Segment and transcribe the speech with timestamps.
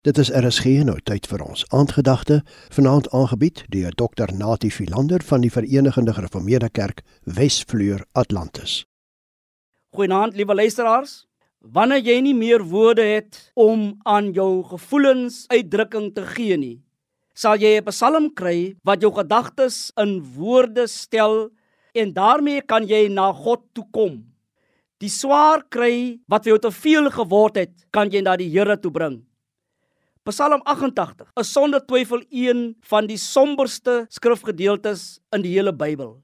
[0.00, 2.38] Dit is RSG nou tyd vir ons aandgedagte
[2.72, 8.86] vanaand aangebied deur Dr Natie Philander van die Verenigde Gereformeerde Kerk Wesvleur Atlantis.
[9.92, 11.26] Goeienaand liewe luisteraars.
[11.60, 16.80] Wanneer jy nie meer woorde het om aan jou gevoelens uitdrukking te gee nie,
[17.36, 21.50] sal jy 'n psalm kry wat jou gedagtes in woorde stel
[21.92, 24.24] en daarmee kan jy na God toe kom.
[24.96, 28.80] Die swaar kry wat vir jou te veel geword het, kan jy na die Here
[28.80, 29.26] toe bring.
[30.28, 36.18] Psalm 88 is sonder twyfel een van die somberste skrifgedeeltes in die hele Bybel.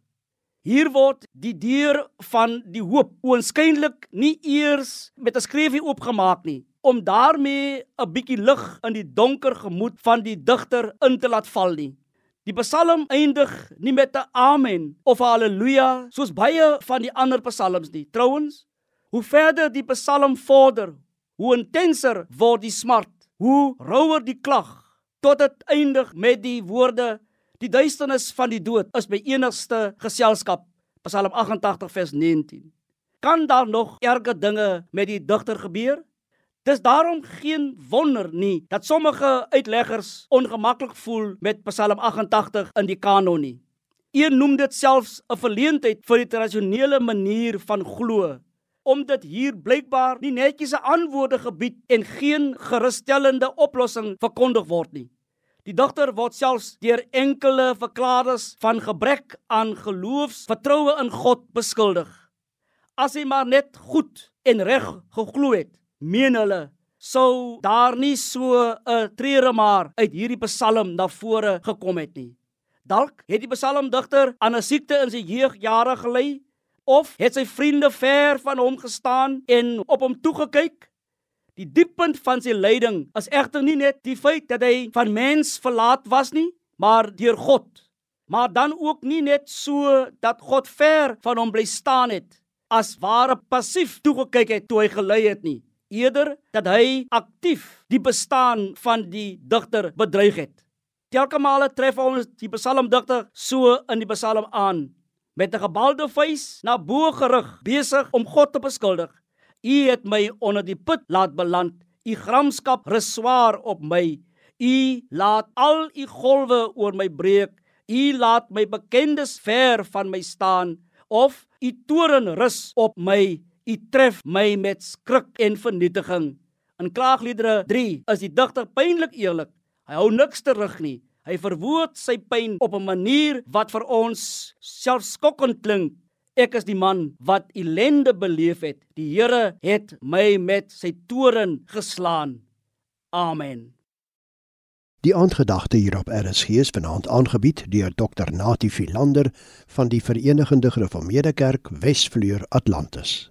[0.69, 6.67] Hier word die deur van die hoop oënskynlik nie eers met 'n skreefie oopgemaak nie
[6.83, 11.47] om daarmee 'n bietjie lig in die donker gemoed van die digter in te laat
[11.47, 11.97] val nie.
[12.45, 17.41] Die Psalm eindig nie met 'n amen of 'n haleluja soos baie van die ander
[17.41, 18.05] psalms nie.
[18.13, 18.67] Trouwens,
[19.11, 20.95] hoe verder die Psalm vorder,
[21.37, 24.69] hoe intenser word die smart hoe rouer die klag
[25.21, 27.17] tot dit eindig met die woorde
[27.61, 30.65] die duisternis van die dood is my enigste geselskap.
[31.07, 32.65] Psalm 88 vers 19
[33.21, 36.03] kan daar nog erge dinge met die digter gebeur?
[36.63, 42.99] Dis daarom geen wonder nie dat sommige uitleggers ongemaklik voel met Psalm 88 in die
[42.99, 43.57] kanon nie.
[44.13, 48.39] Een noem dit selfs 'n verleentheid vir die tradisionele manier van glo
[48.87, 55.09] omdat hier blykbaar nie netjiese antwoorde gebied en geen gerusstellende oplossing verkondig word nie.
[55.67, 62.07] Die digter word selfs deur enkele verklaarders van gebrek aan geloofsvertroue in God beskuldig.
[62.95, 64.87] As hy maar net goed en reg
[65.17, 66.69] geglo het, meen hulle
[67.03, 68.55] sou daar nie so
[68.87, 72.37] 'n trere maar uit hierdie psalm na vore gekom het nie.
[72.87, 76.41] Dalk het die psalmdigter aan 'n siekte in sy jeugjare gely
[76.87, 80.87] of het sy vriende ver van hom gestaan en op hom toegekyk?
[81.59, 85.57] Die dieppunt van sy lyding is egter nie net die feit dat hy van mens
[85.63, 87.67] verlaat was nie, maar deur God.
[88.31, 92.29] Maar dan ook nie net so dat God ver van hom bly staan het,
[92.71, 95.61] as ware passief toegekyk het toe hy gelei het nie,
[95.95, 100.55] eerder dat hy aktief die bestaan van die digter bedreig het.
[101.15, 104.89] Telke male tref ons die psalmdigter so in die psalm aan
[105.37, 109.13] met 'n gebalde vuis na bo gerig, besig om God te beskuldig.
[109.63, 111.75] U het my onder die put laat beland.
[112.05, 114.19] U gramskap rus swaar op my.
[114.59, 117.53] U laat al u golwe oor my breek.
[117.89, 120.77] U laat my bekendes ver van my staan
[121.09, 123.43] of u toren rus op my.
[123.67, 126.39] U tref my met skrik en vernietiging.
[126.79, 129.51] In Klaagliedere 3 is die digter pynlik eerlik.
[129.87, 131.03] Hy hou niks terug nie.
[131.27, 135.93] Hy verwoord sy pyn op 'n manier wat vir ons selfskokkend klink.
[136.37, 138.79] Ek is die man wat ellende beleef het.
[138.95, 142.43] Die Here het my met sy toren geslaan.
[143.11, 143.75] Amen.
[145.01, 149.33] Die aandgedagte hier op RSG is vanaand aangebied deur Dr Natie Philander
[149.67, 153.31] van die Verenigde Gereformeerde Kerk Wesvleur Atlantis.